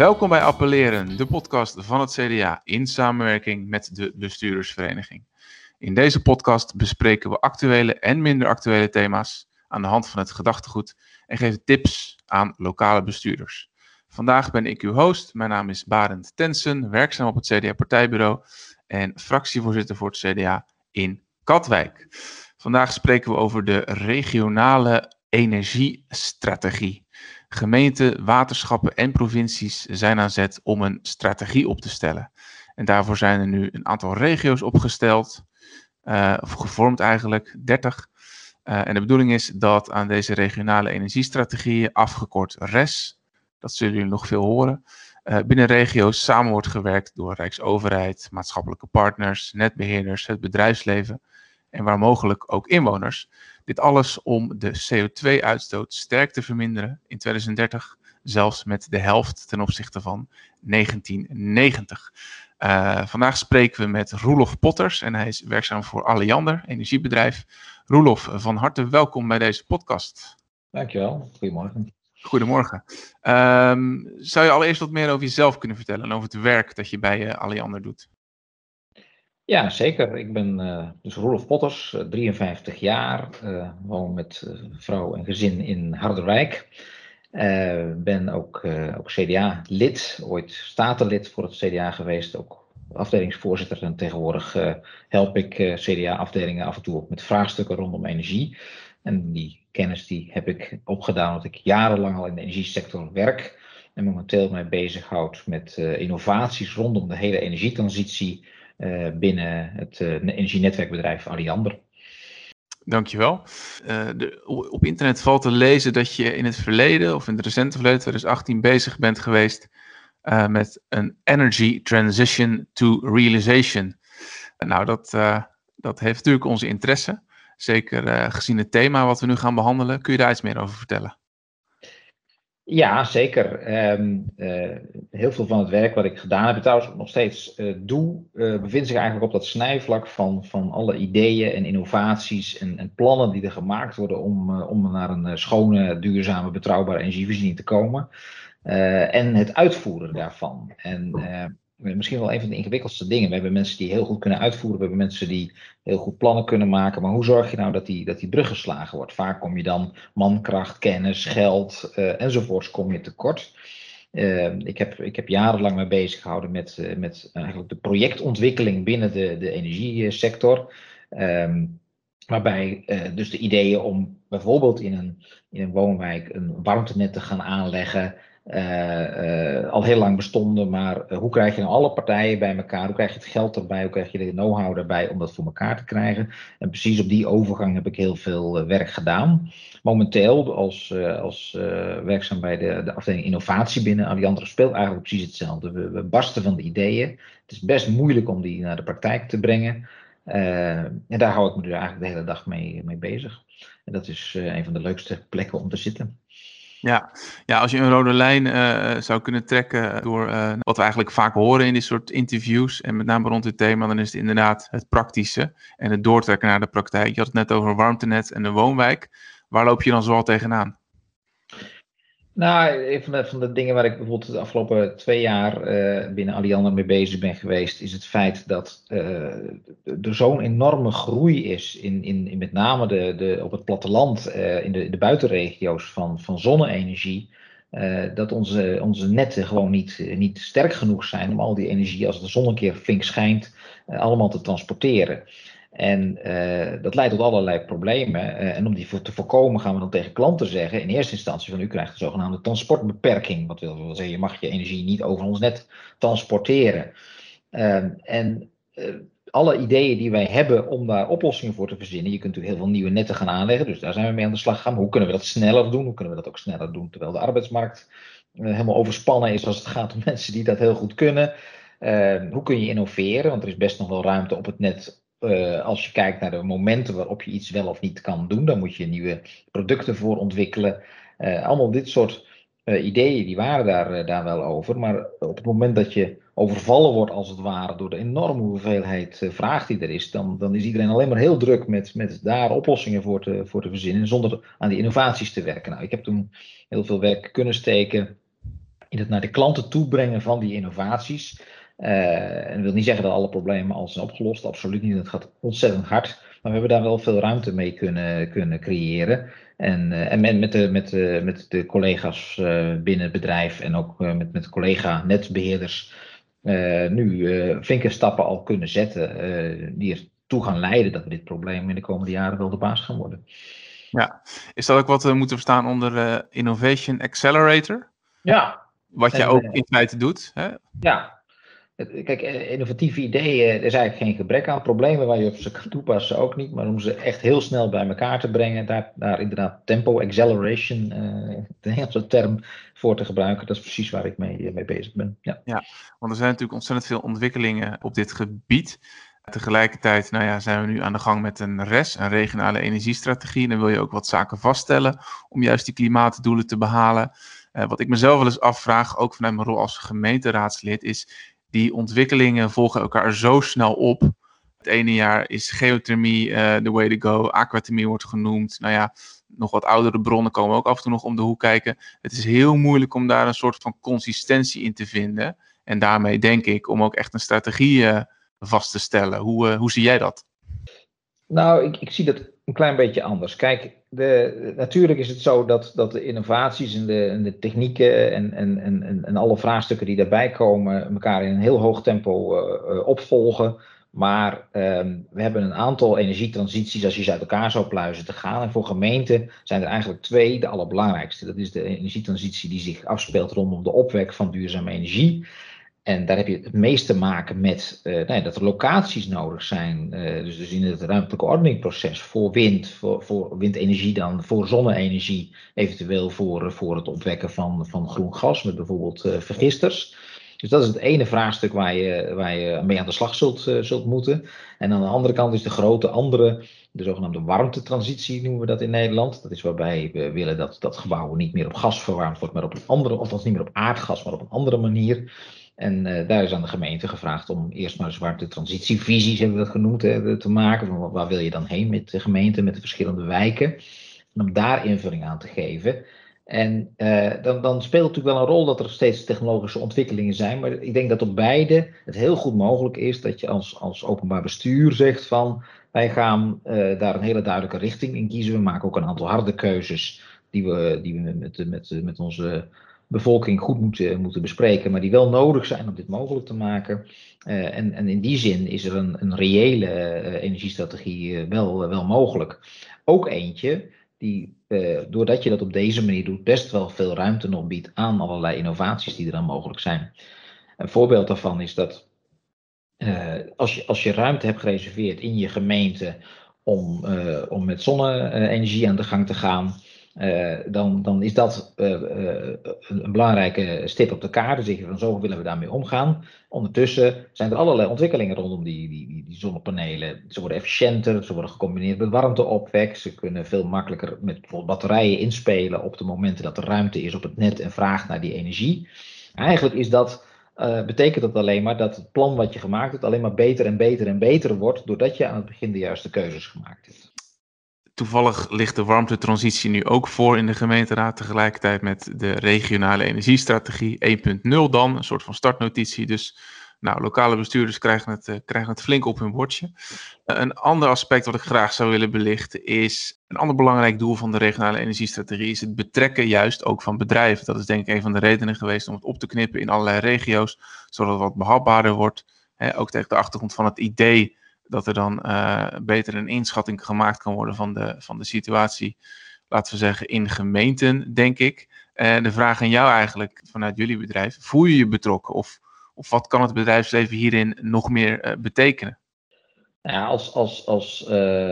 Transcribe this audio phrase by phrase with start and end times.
[0.00, 5.24] Welkom bij Appelleren, de podcast van het CDA in samenwerking met de bestuurdersvereniging.
[5.78, 10.30] In deze podcast bespreken we actuele en minder actuele thema's aan de hand van het
[10.30, 13.70] gedachtegoed en geven tips aan lokale bestuurders.
[14.08, 15.34] Vandaag ben ik uw host.
[15.34, 18.40] Mijn naam is Barend Tensen, werkzaam op het CDA-partijbureau
[18.86, 22.06] en fractievoorzitter voor het CDA in Katwijk.
[22.56, 27.06] Vandaag spreken we over de regionale energiestrategie.
[27.54, 32.32] Gemeenten, waterschappen en provincies zijn aan zet om een strategie op te stellen.
[32.74, 35.44] En daarvoor zijn er nu een aantal regio's opgesteld,
[36.04, 38.08] uh, of gevormd eigenlijk, 30.
[38.64, 43.20] Uh, en de bedoeling is dat aan deze regionale energiestrategieën, afgekort RES,
[43.58, 44.84] dat zullen jullie nog veel horen,
[45.24, 51.20] uh, binnen regio's samen wordt gewerkt door Rijksoverheid, maatschappelijke partners, netbeheerders, het bedrijfsleven
[51.70, 53.28] en waar mogelijk ook inwoners.
[53.64, 59.60] Dit alles om de CO2-uitstoot sterk te verminderen in 2030, zelfs met de helft ten
[59.60, 60.28] opzichte van
[60.60, 62.12] 1990.
[62.58, 67.44] Uh, vandaag spreken we met Roelof Potters en hij is werkzaam voor Alliander, energiebedrijf.
[67.84, 70.36] Roelof, van harte welkom bij deze podcast.
[70.70, 71.94] Dankjewel, goedemorgen.
[72.22, 72.84] Goedemorgen.
[73.22, 76.90] Um, zou je allereerst wat meer over jezelf kunnen vertellen en over het werk dat
[76.90, 78.08] je bij uh, Alliander doet?
[79.50, 80.16] Ja, zeker.
[80.16, 85.92] Ik ben uh, dus Roelof Potters, 53 jaar, uh, woon met vrouw en gezin in
[85.94, 86.68] Harderwijk.
[87.96, 88.66] ben ook,
[89.04, 93.82] CDA-lid, ooit statenlid voor het CDA geweest, ook afdelingsvoorzitter.
[93.82, 94.56] En tegenwoordig
[95.08, 98.56] help ik CDA-afdelingen af en toe ook met vraagstukken rondom energie.
[99.02, 103.58] En die kennis die heb ik opgedaan omdat ik jarenlang al in de energiesector werk.
[103.94, 108.44] En momenteel mij bezighoud met innovaties rondom de hele energietransitie
[109.18, 111.78] binnen het uh, energienetwerkbedrijf Alliander.
[112.84, 113.42] Dankjewel.
[114.16, 117.76] De, op internet valt te lezen dat je in het verleden, of in het recente
[117.76, 119.68] verleden, 2018, bezig bent geweest
[120.48, 123.96] met een Energy Transition to Realization.
[124.58, 125.10] Nou, dat,
[125.76, 127.22] dat heeft natuurlijk onze interesse.
[127.62, 130.02] Zeker uh, gezien het thema wat we nu gaan behandelen.
[130.02, 131.19] Kun je daar iets meer over vertellen?
[132.64, 133.78] Ja, zeker.
[133.92, 134.76] Um, uh,
[135.10, 138.86] heel veel van het werk wat ik gedaan heb, trouwens nog steeds uh, doe, bevindt
[138.86, 143.42] zich eigenlijk op dat snijvlak van, van alle ideeën en innovaties en, en plannen die
[143.42, 148.08] er gemaakt worden om, om naar een schone, duurzame, betrouwbare energievoorziening te komen.
[148.62, 150.72] en het uitvoeren daarvan.
[150.76, 151.10] En
[151.80, 153.28] misschien wel een van de ingewikkeldste dingen.
[153.28, 155.52] We hebben mensen die heel goed kunnen uitvoeren, we hebben mensen die
[155.82, 157.02] heel goed plannen kunnen maken.
[157.02, 159.12] Maar hoe zorg je nou dat die, dat die brug geslagen wordt?
[159.12, 163.54] Vaak kom je dan mankracht, kennis, geld uh, enzovoorts kom je tekort.
[164.12, 168.84] Uh, ik, heb, ik heb jarenlang mee bezig gehouden met, uh, met eigenlijk de projectontwikkeling
[168.84, 170.74] binnen de, de energiesector.
[171.10, 171.80] Um,
[172.26, 177.42] waarbij dus de ideeën om bijvoorbeeld in een, in een woonwijk een warmtenet te gaan
[177.42, 178.14] aanleggen.
[178.46, 182.56] Uh, uh, al heel lang bestonden, maar uh, hoe krijg je nou alle partijen bij
[182.56, 182.84] elkaar?
[182.84, 183.82] Hoe krijg je het geld erbij?
[183.82, 186.28] Hoe krijg je de know-how erbij om dat voor elkaar te krijgen?
[186.58, 189.50] En precies op die overgang heb ik heel veel werk gedaan.
[189.82, 191.56] Momenteel, als, als
[192.04, 195.70] werkzaam bij de, de afdeling innovatie binnen Allianz, speelt eigenlijk precies hetzelfde.
[195.70, 197.08] We, barsten van de ideeën.
[197.42, 199.88] Het is best moeilijk om die naar de praktijk te brengen.
[200.24, 203.42] en daar hou ik me dus eigenlijk de hele dag mee, mee bezig.
[203.84, 206.19] En dat is een van de leukste plekken om te zitten.
[206.80, 207.10] Ja.
[207.44, 211.10] ja, als je een rode lijn uh, zou kunnen trekken door uh, wat we eigenlijk
[211.10, 214.20] vaak horen in dit soort interviews, en met name rond dit thema, dan is het
[214.20, 217.08] inderdaad het praktische en het doortrekken naar de praktijk.
[217.08, 219.08] Je had het net over warmtenet en de woonwijk.
[219.48, 220.79] Waar loop je dan zoal tegenaan?
[222.32, 226.72] Nou, een van de, dingen waar ik bijvoorbeeld de afgelopen twee jaar uh, binnen Alliander
[226.72, 229.34] mee bezig ben geweest, is het feit dat uh,
[229.84, 234.32] er zo'n enorme groei is in, in, in met name de, de, op het platteland,
[234.36, 237.28] uh, in de, de buitenregio's van, van zonne-energie.
[238.14, 242.20] dat onze, onze netten gewoon niet, niet sterk genoeg zijn om al die energie, als
[242.20, 243.54] de zon een keer flink schijnt,
[243.86, 245.22] allemaal te transporteren.
[245.70, 248.20] En uh, dat leidt tot allerlei problemen.
[248.20, 251.52] Uh, en om die te voorkomen gaan we dan tegen klanten zeggen, in eerste instantie
[251.52, 253.46] van u krijgt een zogenaamde transportbeperking.
[253.46, 255.66] Wat wil zeggen, je mag je energie niet over ons net
[255.98, 256.92] transporteren.
[257.50, 258.50] Uh, en
[259.30, 262.12] alle ideeën die wij hebben om daar oplossingen voor te verzinnen.
[262.12, 264.32] Je kunt natuurlijk heel veel nieuwe netten gaan aanleggen, dus daar zijn we mee aan
[264.32, 264.74] de slag gaan.
[264.74, 265.84] Hoe kunnen we dat sneller doen?
[265.84, 267.88] Hoe kunnen we dat ook sneller doen terwijl de arbeidsmarkt
[268.32, 271.32] helemaal overspannen is als het gaat om mensen die dat heel goed kunnen?
[272.30, 273.30] hoe kun je innoveren?
[273.30, 276.30] Want er is best nog wel ruimte op het net uh, als je kijkt naar
[276.30, 279.20] de momenten waarop je iets wel of niet kan doen, dan moet je nieuwe
[279.50, 280.82] producten voor ontwikkelen.
[281.18, 282.26] Uh, allemaal dit soort
[282.64, 284.78] uh, ideeën, die waren daar, daar wel over.
[284.78, 289.26] Maar op het moment dat je overvallen wordt, als het ware, door de enorme hoeveelheid
[289.30, 292.50] vraag die er is, dan, dan is iedereen alleen maar heel druk met, met daar
[292.50, 295.72] oplossingen voor te, voor te verzinnen, zonder aan die innovaties te werken.
[295.72, 296.30] Nou, ik heb toen
[296.68, 298.16] heel veel werk kunnen steken
[298.88, 301.40] in het naar de klanten toebrengen van die innovaties.
[301.80, 304.96] Uh, en dat wil niet zeggen dat alle problemen al zijn opgelost, absoluut niet.
[304.96, 306.18] Het gaat ontzettend hard.
[306.42, 309.30] Maar we hebben daar wel veel ruimte mee kunnen, kunnen creëren.
[309.56, 313.74] En, uh, en met, de, met, de, met de collega's uh, binnen het bedrijf en
[313.74, 315.94] ook met, met collega-netbeheerders
[316.90, 317.28] nu
[317.62, 319.78] flinke stappen al kunnen zetten.
[319.78, 322.80] die ertoe gaan leiden dat we dit probleem in de komende jaren wel de baas
[322.80, 323.26] gaan worden.
[323.90, 324.22] Ja,
[324.54, 327.88] is dat ook wat we moeten verstaan onder Innovation Accelerator?
[328.22, 328.60] Ja.
[328.86, 330.30] Wat jij ook in feite doet.
[330.34, 330.48] Hè?
[330.80, 331.19] Ja,
[331.88, 334.62] Kijk, eh, innovatieve ideeën, er is eigenlijk geen gebrek aan.
[334.62, 336.52] Problemen waar je op ze kan toepassen ook niet.
[336.52, 340.92] Maar om ze echt heel snel bij elkaar te brengen, daar, daar inderdaad tempo, acceleration,
[340.92, 342.40] uh, de Engelse term
[342.74, 343.46] voor te gebruiken.
[343.46, 345.18] Dat is precies waar ik mee, eh, mee bezig ben.
[345.20, 345.42] Ja.
[345.98, 348.78] want er zijn natuurlijk ontzettend veel ontwikkelingen op dit gebied.
[349.30, 353.42] Tegelijkertijd nou ja, zijn we nu aan de gang met een RES, een regionale energiestrategie.
[353.42, 354.98] En dan wil je ook wat zaken vaststellen
[355.28, 357.10] om juist die klimaatdoelen te behalen.
[357.52, 362.50] Wat ik mezelf wel eens afvraag, ook vanuit mijn rol als gemeenteraadslid, is die ontwikkelingen
[362.50, 364.02] volgen elkaar zo snel op.
[364.58, 368.60] Het ene jaar is geothermie uh, the way to go, aquathermie wordt genoemd.
[368.60, 368.94] Nou ja,
[369.26, 371.78] nog wat oudere bronnen komen ook af en toe nog om de hoek kijken.
[372.00, 375.36] Het is heel moeilijk om daar een soort van consistentie in te vinden.
[375.64, 378.00] En daarmee denk ik om ook echt een strategie uh,
[378.38, 379.18] vast te stellen.
[379.18, 380.24] Hoe, uh, hoe zie jij dat?
[381.26, 383.36] Nou, ik, ik zie dat een klein beetje anders.
[383.36, 388.32] Kijk, de, natuurlijk is het zo dat, dat de innovaties en de, de technieken en,
[388.32, 392.86] en, en, en alle vraagstukken die daarbij komen, elkaar in een heel hoog tempo uh,
[392.86, 393.56] opvolgen.
[393.90, 398.12] Maar um, we hebben een aantal energietransities, als je ze uit elkaar zou pluizen, te
[398.12, 398.42] gaan.
[398.42, 401.26] En voor gemeenten zijn er eigenlijk twee de allerbelangrijkste.
[401.26, 405.26] Dat is de energietransitie die zich afspeelt rondom de opwek van duurzame energie.
[405.82, 409.06] En daar heb je het meest te maken met uh, nou ja, dat er locaties
[409.06, 409.90] nodig zijn.
[409.92, 415.34] Uh, dus, dus in het ruimtelijke ordeningproces voor wind, voor, voor windenergie dan, voor zonne-energie,
[415.54, 419.96] eventueel voor, voor het opwekken van, van groen gas met bijvoorbeeld vergisters.
[420.36, 423.40] Dus dat is het ene vraagstuk waar je, waar je mee aan de slag zult,
[423.60, 424.24] zult moeten.
[424.58, 428.60] En aan de andere kant is de grote andere, de zogenaamde warmtetransitie noemen we dat
[428.60, 429.22] in Nederland.
[429.22, 432.44] Dat is waarbij we willen dat, dat gebouwen niet meer op gas verwarmd wordt, maar
[432.44, 435.12] op een andere, of niet meer op aardgas, maar op een andere manier.
[435.60, 439.44] En uh, daar is aan de gemeente gevraagd om eerst maar de transitievisies, hebben we
[439.44, 440.66] dat genoemd, hè, te maken.
[440.66, 443.54] Van waar wil je dan heen met de gemeente, met de verschillende wijken.
[444.14, 445.84] En om daar invulling aan te geven.
[446.24, 450.40] En uh, dan, dan, speelt natuurlijk wel een rol dat er steeds technologische ontwikkelingen zijn.
[450.40, 453.84] Maar ik denk dat op beide het heel goed mogelijk is dat je als, als
[453.84, 458.32] openbaar bestuur zegt van wij gaan uh, daar een hele duidelijke richting in kiezen.
[458.32, 462.48] We maken ook een aantal harde keuzes die we, die we met, met, met onze
[462.90, 466.86] bevolking goed moeten, moeten bespreken, maar die wel nodig zijn om dit mogelijk te maken.
[467.26, 471.68] Uh, en, en, in die zin is er een, een reële uh, energiestrategie uh, wel,
[471.68, 472.40] wel mogelijk.
[472.84, 474.36] Ook eentje die,
[474.88, 478.36] doordat je dat op deze manier doet, best wel veel ruimte nog biedt aan allerlei
[478.36, 479.92] innovaties die er dan mogelijk zijn.
[480.56, 481.88] Een voorbeeld daarvan is dat
[483.36, 485.96] als, je, als je ruimte hebt gereserveerd in je gemeente
[486.42, 486.84] om,
[487.28, 489.54] om met zonne-energie aan de gang te gaan,
[489.98, 492.32] uh, dan, dan is dat uh, uh,
[492.68, 494.36] een belangrijke stip op de kaart.
[494.36, 496.04] Dan zeg je van zo willen we daarmee omgaan.
[496.28, 500.04] Ondertussen zijn er allerlei ontwikkelingen rondom die, die, die, die, zonnepanelen.
[500.08, 502.76] Ze worden efficiënter, ze worden gecombineerd met warmteopwek.
[502.76, 506.94] Ze kunnen veel makkelijker met bijvoorbeeld batterijen inspelen op de momenten dat er ruimte is
[506.94, 508.68] op het net en vraag naar die energie.
[509.14, 510.04] Eigenlijk is dat,
[510.66, 513.56] betekent dat alleen maar dat het plan wat je gemaakt hebt alleen maar beter en
[513.56, 516.89] beter en beter wordt doordat je aan het begin de juiste keuzes gemaakt hebt.
[517.80, 523.98] Toevallig ligt de warmtetransitie nu ook voor in de gemeenteraad tegelijkertijd met de regionale energiestrategie
[524.06, 525.86] 1.0 dan, een soort van startnotitie.
[525.86, 526.18] Dus
[526.58, 529.46] nou, lokale bestuurders krijgen het, uh, krijgen het flink op hun bordje.
[529.46, 529.56] Uh,
[530.04, 534.12] een ander aspect wat ik graag zou willen belichten is, een ander belangrijk doel van
[534.12, 537.26] de regionale energiestrategie is het betrekken juist ook van bedrijven.
[537.26, 539.48] Dat is denk ik een van de redenen geweest om het op te knippen in
[539.48, 542.04] allerlei regio's, zodat het wat behapbaarder wordt.
[542.36, 544.18] Hè, ook tegen de achtergrond van het idee
[544.50, 548.76] dat er dan uh, beter een inschatting gemaakt kan worden van de, van de situatie,
[549.28, 551.48] laten we zeggen, in gemeenten, denk ik.
[551.74, 555.38] En de vraag aan jou eigenlijk vanuit jullie bedrijf, voel je je betrokken of,
[555.74, 558.78] of wat kan het bedrijfsleven hierin nog meer uh, betekenen?
[559.62, 560.88] Nou ja, als, als, als,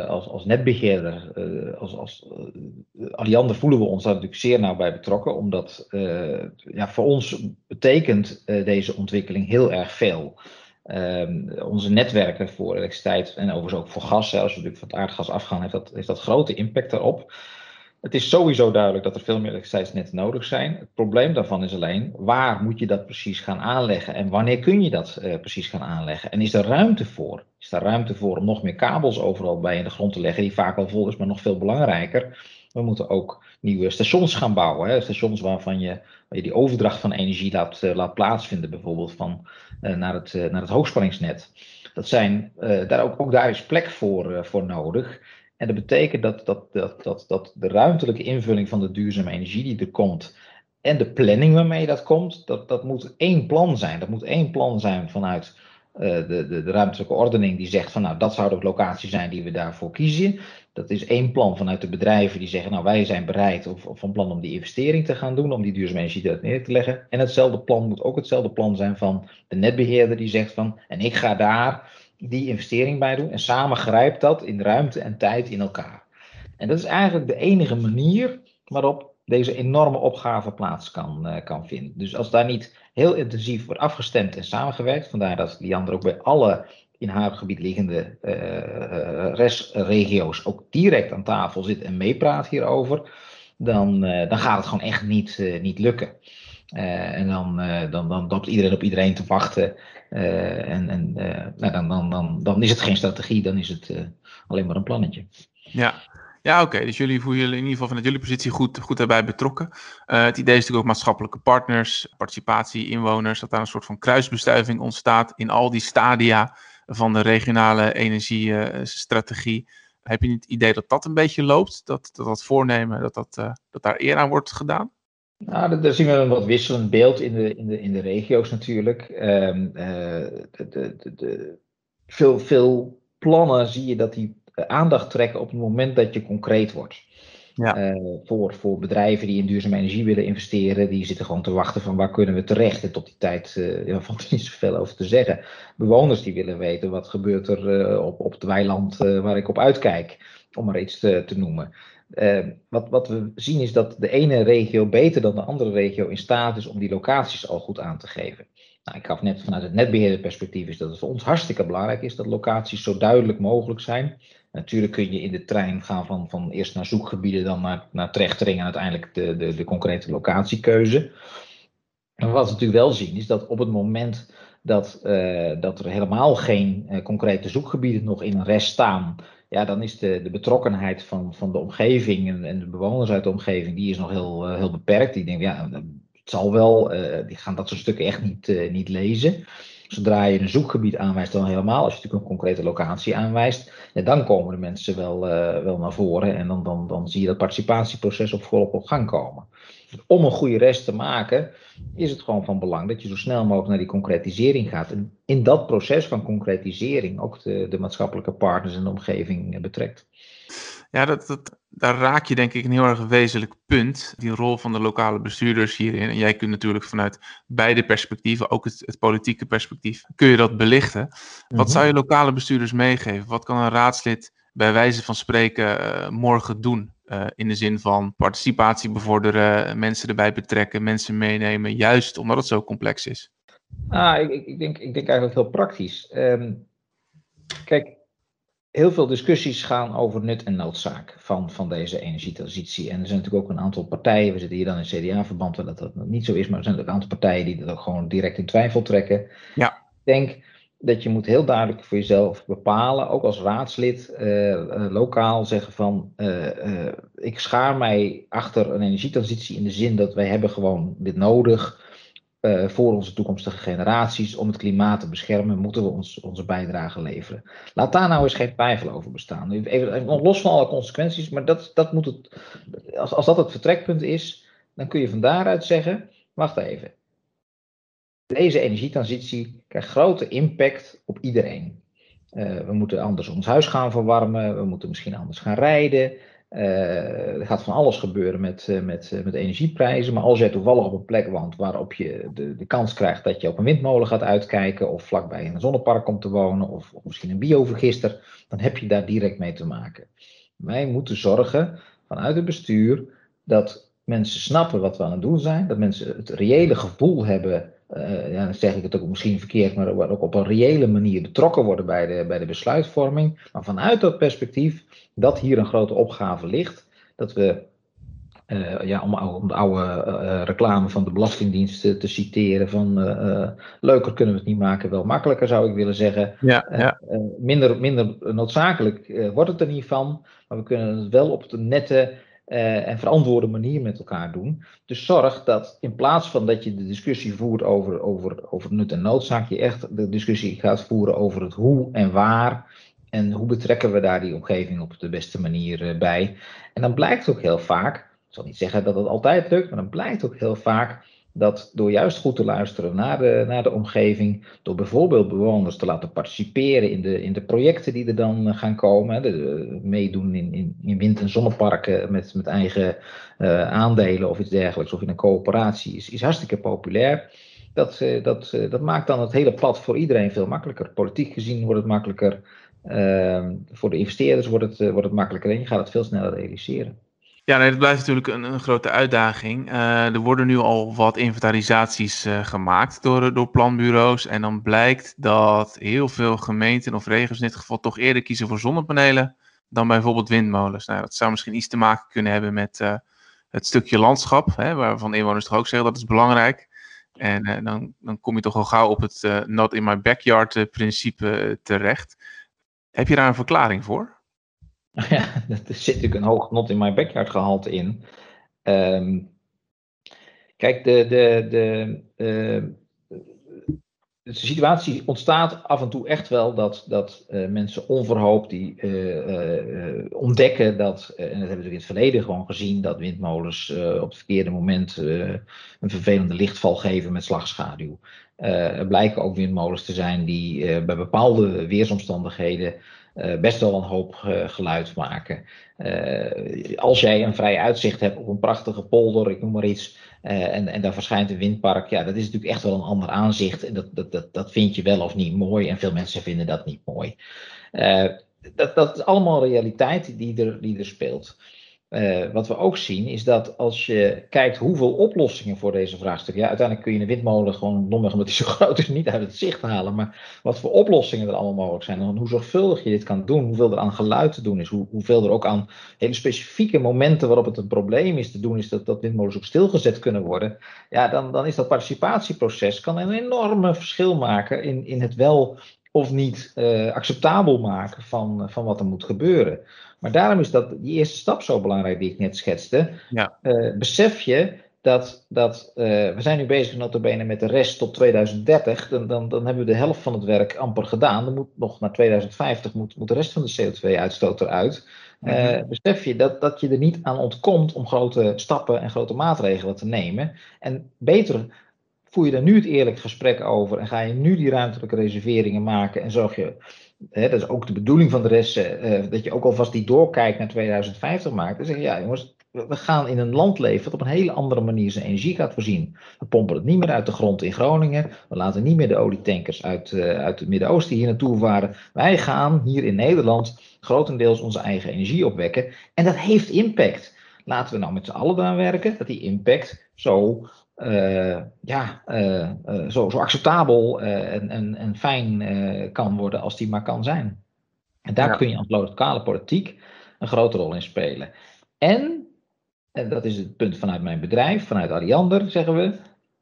[0.07, 2.27] als, als netbeheerder, uh, als, als
[3.11, 5.87] Alliander voelen we ons daar natuurlijk zeer nauw bij betrokken, omdat
[6.57, 10.41] ja, voor ons betekent deze ontwikkeling heel erg veel.
[10.95, 14.97] Um, onze netwerken voor elektriciteit en overigens ook voor gas, als we natuurlijk van het
[14.97, 17.33] aardgas afgaan, heeft dat, dat grote impact daarop.
[18.01, 20.77] Het is sowieso duidelijk dat er veel meer elektriciteitsnetten nodig zijn.
[20.79, 24.83] Het probleem daarvan is alleen, waar moet je dat precies gaan aanleggen en wanneer kun
[24.83, 26.31] je dat uh, precies gaan aanleggen?
[26.31, 27.45] En is er ruimte voor?
[27.59, 30.43] Is er ruimte voor om nog meer kabels overal bij in de grond te leggen,
[30.43, 32.39] die vaak al vol is, maar nog veel belangrijker,
[32.79, 34.91] We moeten ook nieuwe stations gaan bouwen.
[34.91, 35.01] Hè?
[35.01, 39.47] Stations waarvan je, waar je die overdracht van energie laat, laat plaatsvinden, bijvoorbeeld van,
[39.81, 41.51] naar, het, naar het hoogspanningsnet.
[41.95, 42.53] Dat zijn,
[42.89, 45.21] daar ook, ook daar is plek voor, voor nodig.
[45.57, 49.63] En dat betekent dat, dat, dat, dat, dat de ruimtelijke invulling van de duurzame energie
[49.63, 50.37] die er komt
[50.81, 54.01] en de planning waarmee dat komt, dat, dat moet één plan zijn.
[54.01, 55.59] Dat moet één plan zijn vanuit
[55.99, 59.43] de, de, de, ruimtelijke ordening die zegt van nou dat zou de locatie zijn die
[59.43, 60.39] we daarvoor kiezen.
[60.73, 64.13] Dat is één plan vanuit de bedrijven die zeggen nou wij zijn bereid of, van
[64.13, 67.07] plan om die investering te gaan doen, om die duurzame energie neer te leggen.
[67.11, 71.01] En hetzelfde plan moet ook hetzelfde plan zijn van de netbeheerder die zegt van en
[71.01, 73.31] ik ga daar die investering bij doen.
[73.31, 76.03] En samen grijpt dat in ruimte en tijd in elkaar.
[76.57, 81.67] En dat is eigenlijk de enige manier waarop deze enorme opgave plaats kan, uh, kan
[81.67, 81.93] vinden.
[81.97, 86.03] Dus als daar niet heel intensief wordt afgestemd en samengewerkt, vandaar dat die andere ook
[86.03, 86.67] bij alle
[86.99, 93.11] in haar gebied liggende uh, restregio's ook direct aan tafel zit en meepraat hierover,
[93.57, 96.11] dan, uh, dan gaat het gewoon echt niet, niet lukken.
[96.69, 99.75] en dan, dan, dan iedereen op iedereen te wachten.
[100.11, 101.13] en en
[101.57, 103.93] nou, dan, dan, dan, dan is het geen strategie, dan is het
[104.47, 105.27] alleen maar een plannetje.
[105.53, 105.95] Ja,
[106.49, 106.85] ja, oké.
[106.85, 109.69] Dus jullie voelen jullie in ieder geval vanuit jullie positie goed, goed daarbij betrokken.
[109.71, 113.99] Uh, het idee is natuurlijk ook maatschappelijke partners, participatie, inwoners, dat daar een soort van
[113.99, 119.69] kruisbestuiving ontstaat in al die stadia van de regionale energiestrategie.
[120.03, 121.87] Heb je niet het idee dat dat een beetje loopt?
[121.87, 124.91] Dat dat, voornemen, dat, dat, uh, dat daar eer aan wordt gedaan?
[125.39, 128.51] Nou, daar zien we een wat wisselend beeld in de, in de, in de regio's
[128.51, 129.09] natuurlijk.
[129.11, 129.19] Uh,
[130.51, 131.59] de, de, de,
[132.07, 136.73] veel, veel plannen zie je dat die aandacht trekken op het moment dat je concreet
[136.73, 137.07] wordt.
[137.55, 137.93] Ja.
[137.95, 141.81] Uh, voor, voor bedrijven die in duurzame energie willen investeren, die zitten gewoon te wachten
[141.81, 142.83] van waar kunnen we terecht.
[142.83, 145.41] En tot die tijd uh, ja, valt er niet zoveel over te zeggen.
[145.77, 149.59] Bewoners die willen weten wat gebeurt er uh, op, op het weiland waar ik op
[149.59, 150.19] uitkijk,
[150.55, 151.73] om maar iets te, te noemen.
[152.69, 156.17] wat, wat we zien is dat de ene regio beter dan de andere regio in
[156.17, 158.47] staat is om die locaties al goed aan te geven.
[158.89, 162.17] Nou, ik gaf net vanuit het netbeheerderperspectief is dat het voor ons hartstikke belangrijk is
[162.17, 164.21] dat locaties zo duidelijk mogelijk zijn.
[164.53, 168.13] Natuurlijk kun je in de trein gaan van, van eerst naar zoekgebieden, dan naar, naar
[168.13, 171.11] trechtering en uiteindelijk de, de, de concrete locatiekeuze.
[172.15, 176.35] Wat we natuurlijk wel zien is dat op het moment dat, uh, dat er helemaal
[176.35, 179.17] geen uh, concrete zoekgebieden nog in een rest staan,
[179.49, 183.25] ja, dan is de, de betrokkenheid van, van de omgeving en, en de bewoners uit
[183.25, 185.15] de omgeving, die is nog heel, uh, heel beperkt.
[185.15, 185.69] Die denken, ja,
[186.29, 186.89] het zal wel,
[187.27, 189.45] die gaan dat soort stukken echt niet, niet lezen.
[189.89, 191.85] Zodra je een zoekgebied aanwijst, dan helemaal.
[191.85, 193.73] Als je natuurlijk een concrete locatie aanwijst,
[194.05, 196.37] dan komen de mensen wel, uh, wel naar voren.
[196.37, 199.45] En dan, dan, dan zie je dat participatieproces op volop op gang komen.
[200.07, 201.51] Om een goede rest te maken,
[201.95, 204.91] is het gewoon van belang dat je zo snel mogelijk naar die concretisering gaat.
[204.91, 210.07] En in dat proces van concretisering ook de, de maatschappelijke partners en de omgeving betrekt.
[210.91, 214.15] Ja, dat, dat, daar raak je denk ik een heel erg wezenlijk punt.
[214.17, 216.09] Die rol van de lokale bestuurders hierin.
[216.09, 220.57] En jij kunt natuurlijk vanuit beide perspectieven, ook het, het politieke perspectief, kun je dat
[220.57, 221.09] belichten.
[221.49, 221.69] Wat mhm.
[221.69, 223.29] zou je lokale bestuurders meegeven?
[223.29, 226.97] Wat kan een raadslid bij wijze van spreken uh, morgen doen?
[227.05, 232.47] Uh, in de zin van participatie bevorderen, mensen erbij betrekken, mensen meenemen, juist omdat het
[232.47, 233.33] zo complex is.
[233.89, 236.13] Ah, ik, ik, denk, ik denk eigenlijk heel praktisch.
[236.17, 236.67] Um,
[237.65, 237.98] kijk,
[238.71, 242.91] heel veel discussies gaan over nut en noodzaak van, van deze energietransitie.
[242.91, 245.67] En er zijn natuurlijk ook een aantal partijen, we zitten hier dan in CDA-verband waar
[245.67, 247.81] dat, dat niet zo is, maar er zijn ook een aantal partijen die dat ook
[247.81, 249.27] gewoon direct in twijfel trekken.
[249.55, 249.69] Ja.
[249.69, 250.39] Ik denk
[250.79, 255.73] dat je moet heel duidelijk voor jezelf bepalen, ook als raadslid, uh, uh, lokaal zeggen
[255.73, 260.95] van, uh, ik schaar mij achter een energietransitie in de zin dat wij hebben gewoon
[260.99, 261.88] dit nodig
[262.41, 264.37] uh, voor onze toekomstige generaties.
[264.37, 267.43] Om het klimaat te beschermen, moeten we ons, onze bijdrage leveren.
[267.75, 269.53] Laat daar nou eens geen twijfel over bestaan.
[269.53, 272.41] Even, los van alle consequenties, maar dat, dat moet het,
[272.97, 276.93] als, als dat het vertrekpunt is, dan kun je van daaruit zeggen: wacht even.
[278.27, 281.83] Deze energietransitie krijgt grote impact op iedereen.
[282.33, 286.13] Uh, we moeten anders ons huis gaan verwarmen, we moeten misschien anders gaan rijden.
[286.51, 290.15] Uh, er gaat van alles gebeuren met, uh, met, uh, met energieprijzen.
[290.15, 293.41] Maar als jij toevallig op een plek woont waarop je de, de kans krijgt dat
[293.41, 297.05] je op een windmolen gaat uitkijken, of vlakbij een zonnepark komt te wonen, of, of
[297.05, 300.07] misschien een biovergister, dan heb je daar direct mee te maken.
[300.57, 303.05] Wij moeten zorgen vanuit het bestuur
[303.45, 307.73] dat mensen snappen wat we aan het doen zijn, dat mensen het reële gevoel hebben
[307.97, 311.23] uh, ja, dan zeg ik het ook misschien verkeerd, maar ook op een reële manier
[311.23, 313.49] betrokken worden bij de, bij de besluitvorming.
[313.53, 317.63] Maar vanuit dat perspectief dat hier een grote opgave ligt, dat we,
[318.47, 322.95] uh, ja, om, om, de oude uh, reclame van de Belastingdienst te, te citeren, van
[323.81, 326.35] leuker kunnen we het niet maken, wel makkelijker zou ik willen zeggen.
[326.41, 327.01] Ja, ja.
[327.39, 331.59] minder, minder noodzakelijk wordt het er niet van, maar we kunnen het wel op de
[331.59, 332.13] nette
[332.49, 334.63] uh, en verantwoorde manier met elkaar doen.
[334.87, 338.93] Dus zorg dat in plaats van dat je de discussie voert over, over, over nut
[338.93, 342.87] en noodzaak, je echt de discussie gaat voeren over het hoe en waar.
[343.11, 346.37] En hoe betrekken we daar die omgeving op de beste manier bij.
[346.75, 349.79] En dan blijkt ook heel vaak, ik zal niet zeggen dat het altijd lukt, maar
[349.79, 353.73] dan blijkt ook heel vaak dat door juist goed te luisteren naar de, naar de
[353.73, 358.49] omgeving, door bijvoorbeeld bewoners te laten participeren in de, in de projecten die er dan
[358.49, 359.23] eh, gaan komen,
[359.89, 362.97] meedoen in, in, in wind- en zonneparken met, met eigen
[363.39, 367.31] uh, aandelen of iets dergelijks, of in een coöperatie, is, is hartstikke populair.
[367.75, 370.91] Dat, uh, dat, dat maakt dan het hele pad voor iedereen veel makkelijker.
[370.91, 372.41] Politiek gezien wordt het makkelijker,
[372.83, 376.35] ehm, voor de investeerders wordt het, wordt het makkelijker en je gaat het veel sneller
[376.35, 376.99] realiseren.
[377.49, 379.71] Ja, nee, dat blijft natuurlijk een, een grote uitdaging.
[379.71, 384.27] Uh, er worden nu al wat inventarisaties uh, gemaakt door, door planbureaus.
[384.27, 388.49] En dan blijkt dat heel veel gemeenten of regio's in dit geval toch eerder kiezen
[388.49, 389.37] voor zonnepanelen
[389.69, 390.87] dan bijvoorbeeld windmolens.
[390.87, 392.79] Nou, dat zou misschien iets te maken kunnen hebben met
[393.49, 396.69] het stukje landschap, hè, waarvan inwoners toch ook zeggen dat is belangrijk.
[397.13, 401.61] En dan, dan kom je toch al gauw op het not in my backyard principe
[401.63, 402.17] terecht.
[402.91, 404.18] Heb je daar een verklaring voor?
[405.09, 408.03] Ja, er zit natuurlijk een hoog not in my backyard gehalte in.
[408.63, 409.31] Um,
[410.57, 412.63] kijk, de, de, de, uh,
[414.23, 420.05] de situatie ontstaat af en toe echt wel dat, dat uh, mensen onverhoopt die uh,
[420.11, 424.09] ontdekken dat, en dat hebben we natuurlijk in het verleden gewoon gezien, dat windmolens op
[424.09, 427.99] het verkeerde moment een vervelende lichtval geven met slagschaduw.
[428.37, 432.75] er blijken ook windmolens te zijn die bij bepaalde weersomstandigheden
[433.41, 435.45] best wel een hoop uh, geluid maken.
[435.79, 439.99] Uh, als jij een vrij uitzicht hebt op een prachtige polder, ik noem maar iets,
[440.23, 443.65] en, en daar verschijnt een windpark, ja, dat is natuurlijk echt wel een ander aanzicht.
[443.65, 446.47] En dat, dat, dat, dat vind je wel of niet mooi, en veel mensen vinden
[446.47, 447.17] dat niet mooi.
[448.55, 451.37] dat, dat is allemaal realiteit die er, die er speelt.
[451.91, 456.35] Uh, wat we ook zien is dat als je kijkt hoeveel oplossingen voor deze vraagstuk.
[456.35, 459.21] Ja, uiteindelijk kun je een windmolen gewoon, domweg omdat die zo groot is, niet uit
[459.21, 459.95] het zicht halen.
[459.95, 462.01] Maar wat voor oplossingen er allemaal mogelijk zijn.
[462.01, 463.45] En hoe zorgvuldig je dit kan doen.
[463.45, 464.69] Hoeveel er aan geluid te doen is.
[464.69, 468.59] Hoe, hoeveel er ook aan hele specifieke momenten waarop het een probleem is te doen.
[468.59, 470.59] Is dat, dat windmolens ook stilgezet kunnen worden.
[470.91, 475.59] Ja, dan, dan is dat participatieproces kan een enorme verschil maken in, in het wel
[475.93, 479.61] of niet uh, acceptabel maken van, van wat er moet gebeuren.
[479.99, 482.91] Maar daarom is dat die eerste stap zo belangrijk die ik net schetste.
[483.11, 483.39] Ja.
[483.43, 487.95] Uh, besef je dat, dat uh, we zijn nu bezig notabene met de rest tot
[487.95, 488.89] 2030.
[488.89, 491.25] Dan, dan, dan hebben we de helft van het werk amper gedaan.
[491.25, 494.89] Dan moet nog naar 2050 moet, moet de rest van de CO2-uitstoot eruit.
[495.23, 498.91] Uh, mm besef je dat, dat je er niet aan ontkomt om grote stappen en
[498.91, 500.33] grote maatregelen te nemen.
[500.61, 501.47] En beter
[502.11, 505.63] voer je daar nu het eerlijk gesprek over en ga je nu die ruimtelijke reserveringen
[505.63, 506.57] maken en zorg je
[507.11, 508.65] hè, dat is ook de bedoeling van de rest, uh,
[509.11, 511.57] dat je ook alvast die doorkijk naar 2050 maakt.
[511.57, 514.33] Dan zeg je, ja jongens, we gaan in een land leven dat op een hele
[514.33, 515.97] andere manier zijn energie gaat voorzien.
[516.19, 518.11] We pompen het niet meer uit de grond in Groningen.
[518.29, 521.75] We laten niet meer de olietankers uit, uh, uit het Midden-Oosten hier naartoe varen.
[521.93, 525.67] Wij gaan hier in Nederland grotendeels onze eigen energie opwekken.
[525.95, 527.17] En dat heeft impact.
[527.49, 532.51] Laten we nou met z'n allen aan werken dat die impact zo uh, ja, uh,
[532.67, 537.43] uh, zo, zo acceptabel en, en, en fijn kan worden als die maar kan zijn.
[538.03, 538.37] En daar ja.
[538.37, 539.81] kun je als lokale politiek
[540.19, 541.31] een grote rol in spelen.
[541.79, 542.27] En,
[542.93, 545.99] en dat is het punt vanuit mijn bedrijf, vanuit Ariander zeggen we,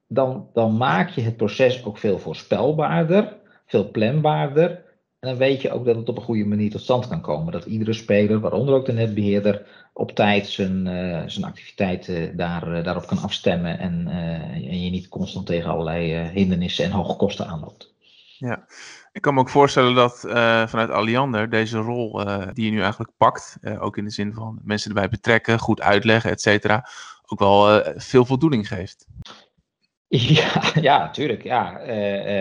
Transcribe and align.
dan, 0.08 0.48
dan 0.52 0.76
maak 0.76 1.08
je 1.08 1.20
het 1.20 1.36
proces 1.36 1.84
ook 1.84 1.98
veel 1.98 2.18
voorspelbaarder, 2.18 3.36
veel 3.66 3.90
planbaarder. 3.90 4.84
En 5.20 5.28
dan 5.28 5.36
weet 5.36 5.62
je 5.62 5.70
ook 5.70 5.84
dat 5.84 5.96
het 5.96 6.08
op 6.08 6.16
een 6.16 6.22
goede 6.22 6.44
manier 6.44 6.70
tot 6.70 6.80
stand 6.80 7.08
kan 7.08 7.20
komen. 7.20 7.52
Dat 7.52 7.64
iedere 7.64 7.92
speler, 7.92 8.40
waaronder 8.40 8.74
ook 8.74 8.86
de 8.86 8.92
netbeheerder, 8.92 9.66
op 9.92 10.10
tijd 10.10 10.46
zijn, 10.46 10.86
uh, 10.86 11.22
zijn 11.26 11.44
activiteiten 11.44 12.36
daar, 12.36 12.76
uh, 12.76 12.84
daarop 12.84 13.06
kan 13.06 13.18
afstemmen 13.18 13.78
en, 13.78 14.08
en, 14.08 14.82
je 14.82 14.90
niet 14.90 15.08
constant 15.08 15.46
tegen 15.46 15.70
allerlei 15.70 16.14
hindernissen 16.14 16.84
en 16.84 16.90
hoge 16.90 17.16
kosten 17.16 17.46
aanloopt. 17.46 17.94
Ja, 18.38 18.66
ik 19.12 19.22
kan 19.22 19.34
me 19.34 19.40
ook 19.40 19.48
voorstellen 19.48 19.94
dat 19.94 20.20
vanuit 20.68 20.90
Alliander 20.90 21.50
deze 21.50 21.78
rol 21.78 22.24
die 22.52 22.64
je 22.64 22.70
nu 22.70 22.80
eigenlijk 22.80 23.12
pakt, 23.16 23.58
ook 23.78 23.96
in 23.96 24.04
de 24.04 24.10
zin 24.10 24.34
van 24.34 24.60
mensen 24.64 24.88
erbij 24.88 25.08
betrekken, 25.08 25.58
goed 25.58 25.80
uitleggen, 25.80 26.30
et 26.30 26.40
cetera, 26.40 26.88
ook 27.26 27.38
wel 27.38 27.82
veel 27.96 28.24
voldoening 28.24 28.68
geeft. 28.68 29.06
Ja, 30.38 30.72
ja, 30.80 30.98
natuurlijk. 30.98 31.42
Ja. 31.42 31.78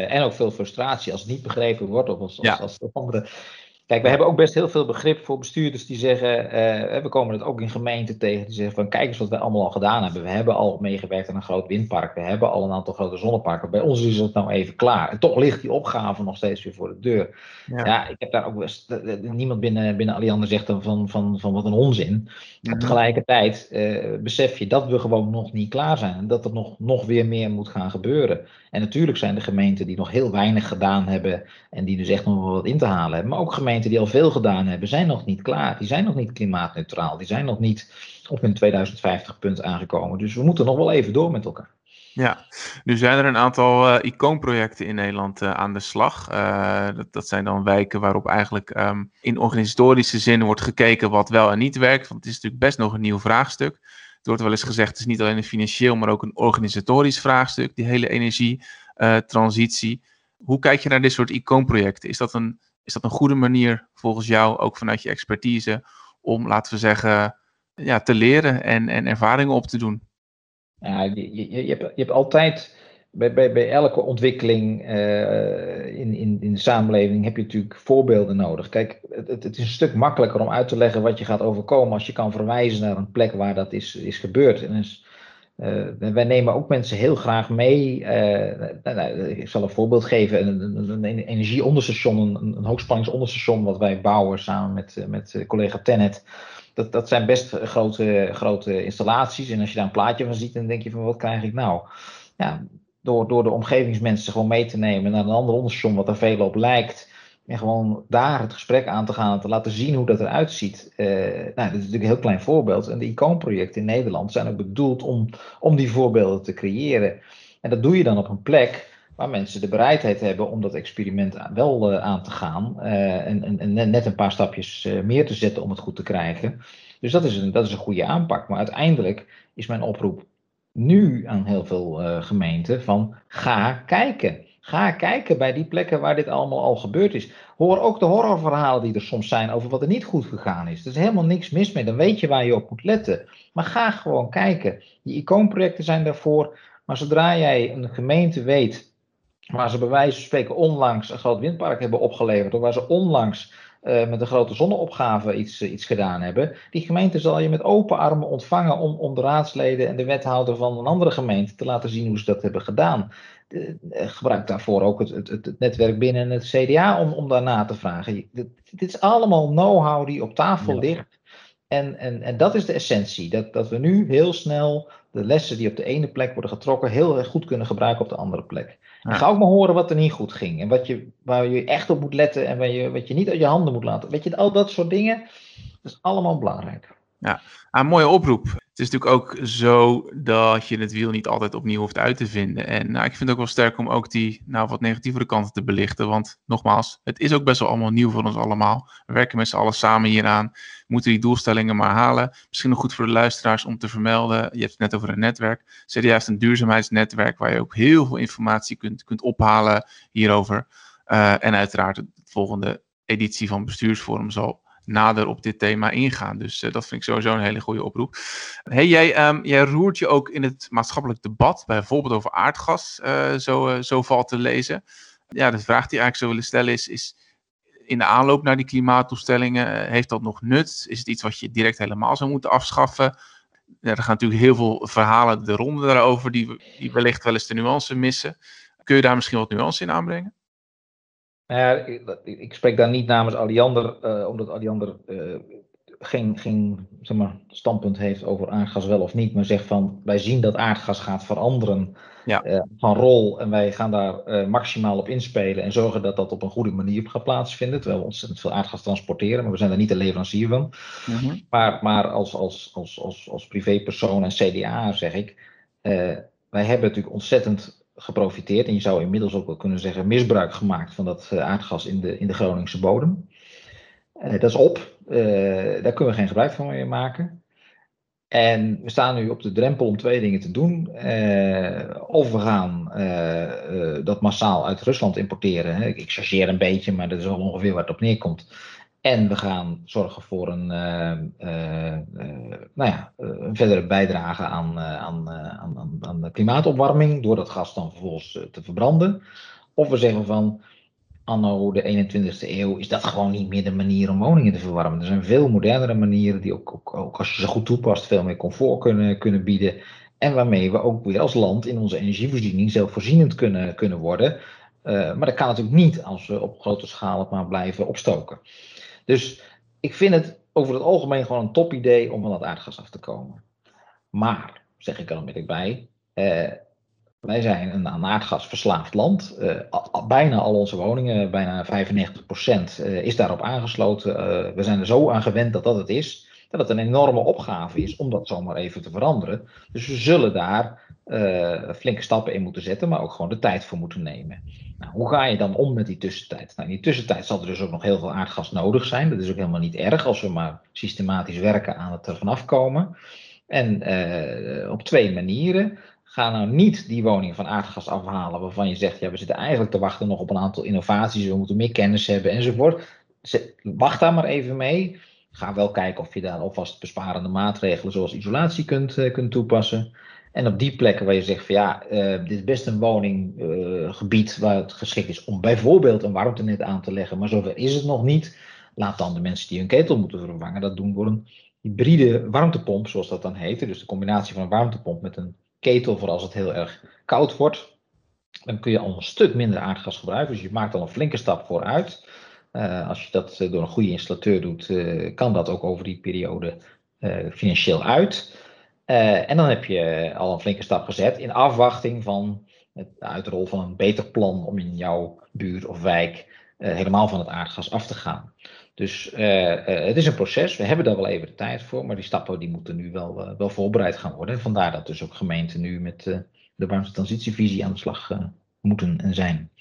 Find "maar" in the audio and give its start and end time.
33.30-33.40, 55.96-56.10, 128.50-128.58, 143.54-143.64, 146.86-146.98, 179.38-179.48, 201.76-201.94, 247.18-247.36, 249.34-249.46, 259.44-259.52, 261.50-261.80, 261.82-262.08, 286.92-287.10, 314.84-315.26, 317.32-317.48, 324.10-324.62, 342.90-343.02, 350.30-350.62, 364.14-364.26, 377.18-377.30, 411.86-411.96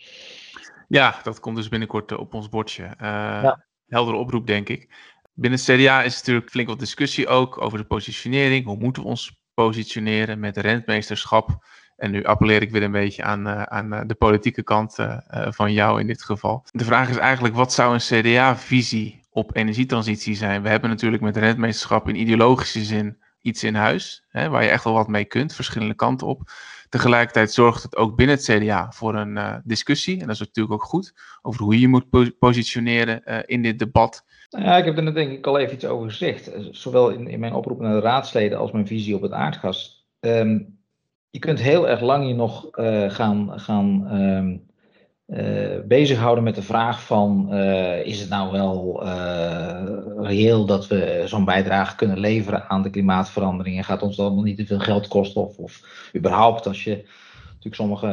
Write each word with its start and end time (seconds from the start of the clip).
Ja, 0.88 1.20
dat 1.22 1.40
komt 1.40 1.56
dus 1.56 1.68
binnenkort 1.68 2.16
op 2.16 2.34
ons 2.34 2.48
bordje. 2.48 2.94
Ja. 2.98 3.64
Heldere 3.86 4.16
oproep, 4.16 4.46
denk 4.46 4.68
ik. 4.68 4.88
Binnen 5.36 5.60
het 5.64 5.68
CDA 5.68 6.02
is 6.02 6.16
natuurlijk 6.16 6.50
flink 6.50 6.68
wat 6.68 6.78
discussie 6.78 7.26
ook 7.26 7.60
over 7.60 7.78
de 7.78 7.84
positionering. 7.84 8.64
Hoe 8.64 8.76
moeten 8.76 9.02
we 9.02 9.08
ons 9.08 9.42
positioneren 9.54 10.40
met 10.40 10.56
rentmeesterschap? 10.56 11.66
En 11.96 12.10
nu 12.10 12.24
appelleer 12.24 12.62
ik 12.62 12.70
weer 12.70 12.82
een 12.82 12.92
beetje 12.92 13.22
aan, 13.22 13.48
aan 13.48 14.06
de 14.06 14.14
politieke 14.14 14.62
kant 14.62 14.96
van 15.48 15.72
jou 15.72 16.00
in 16.00 16.06
dit 16.06 16.22
geval. 16.22 16.64
De 16.70 16.84
vraag 16.84 17.08
is 17.08 17.16
eigenlijk, 17.16 17.54
wat 17.54 17.72
zou 17.72 17.94
een 17.94 18.22
CDA-visie 18.22 19.20
op 19.30 19.56
energietransitie 19.56 20.34
zijn? 20.34 20.62
We 20.62 20.68
hebben 20.68 20.90
natuurlijk 20.90 21.22
met 21.22 21.36
rentmeesterschap 21.36 22.08
in 22.08 22.20
ideologische 22.20 22.84
zin 22.84 23.18
iets 23.40 23.64
in 23.64 23.74
huis, 23.74 24.24
hè, 24.28 24.48
waar 24.48 24.62
je 24.62 24.68
echt 24.68 24.84
wel 24.84 24.92
wat 24.92 25.08
mee 25.08 25.24
kunt, 25.24 25.54
verschillende 25.54 25.94
kanten 25.94 26.26
op. 26.26 26.50
Tegelijkertijd 26.88 27.52
zorgt 27.52 27.82
het 27.82 27.96
ook 27.96 28.16
binnen 28.16 28.36
het 28.36 28.44
CDA 28.44 28.90
voor 28.92 29.14
een 29.14 29.62
discussie, 29.64 30.20
en 30.20 30.26
dat 30.26 30.34
is 30.34 30.38
natuurlijk 30.38 30.74
ook 30.74 30.88
goed, 30.88 31.14
over 31.42 31.62
hoe 31.62 31.80
je 31.80 31.88
moet 31.88 32.10
po 32.10 32.26
positioneren 32.38 33.44
in 33.46 33.62
dit 33.62 33.78
debat. 33.78 34.24
Nou 34.50 34.64
ja, 34.64 34.76
ik 34.76 34.84
heb 34.84 34.96
er 34.96 35.02
net 35.02 35.14
denk 35.14 35.32
ik 35.32 35.46
al 35.46 35.58
even 35.58 35.74
iets 35.74 35.84
over 35.84 36.10
gezegd. 36.10 36.50
Zowel 36.70 37.10
in, 37.10 37.28
in 37.28 37.40
mijn 37.40 37.54
oproep 37.54 37.80
naar 37.80 37.94
de 37.94 38.00
raadsleden 38.00 38.58
als 38.58 38.70
mijn 38.70 38.86
visie 38.86 39.14
op 39.14 39.22
het 39.22 39.32
aardgas. 39.32 40.06
Um, 40.20 40.78
je 41.30 41.38
kunt 41.38 41.60
heel 41.60 41.88
erg 41.88 42.00
lang 42.00 42.28
je 42.28 42.34
nog 42.34 42.78
uh, 42.78 43.10
gaan, 43.10 43.60
gaan 43.60 44.16
um, 44.20 44.66
uh, 45.26 45.80
bezighouden 45.86 46.44
met 46.44 46.54
de 46.54 46.62
vraag 46.62 47.02
van 47.02 47.54
is 48.04 48.20
het 48.20 48.28
nou 48.28 48.52
wel 48.52 49.02
reëel 50.22 50.66
dat 50.66 50.86
we 50.86 51.22
zo'n 51.26 51.44
bijdrage 51.44 51.96
kunnen 51.96 52.18
leveren 52.18 52.68
aan 52.68 52.82
de 52.82 52.90
klimaatverandering 52.90 53.76
en 53.76 53.84
gaat 53.84 54.02
ons 54.02 54.16
dat 54.16 54.26
allemaal 54.26 54.44
niet 54.44 54.56
te 54.56 54.66
veel 54.66 54.78
geld 54.78 55.08
kosten 55.08 55.42
of, 55.42 55.58
of 55.58 55.80
überhaupt 56.16 56.66
als 56.66 56.84
je 56.84 57.08
natuurlijk 57.46 57.74
sommige 57.74 58.06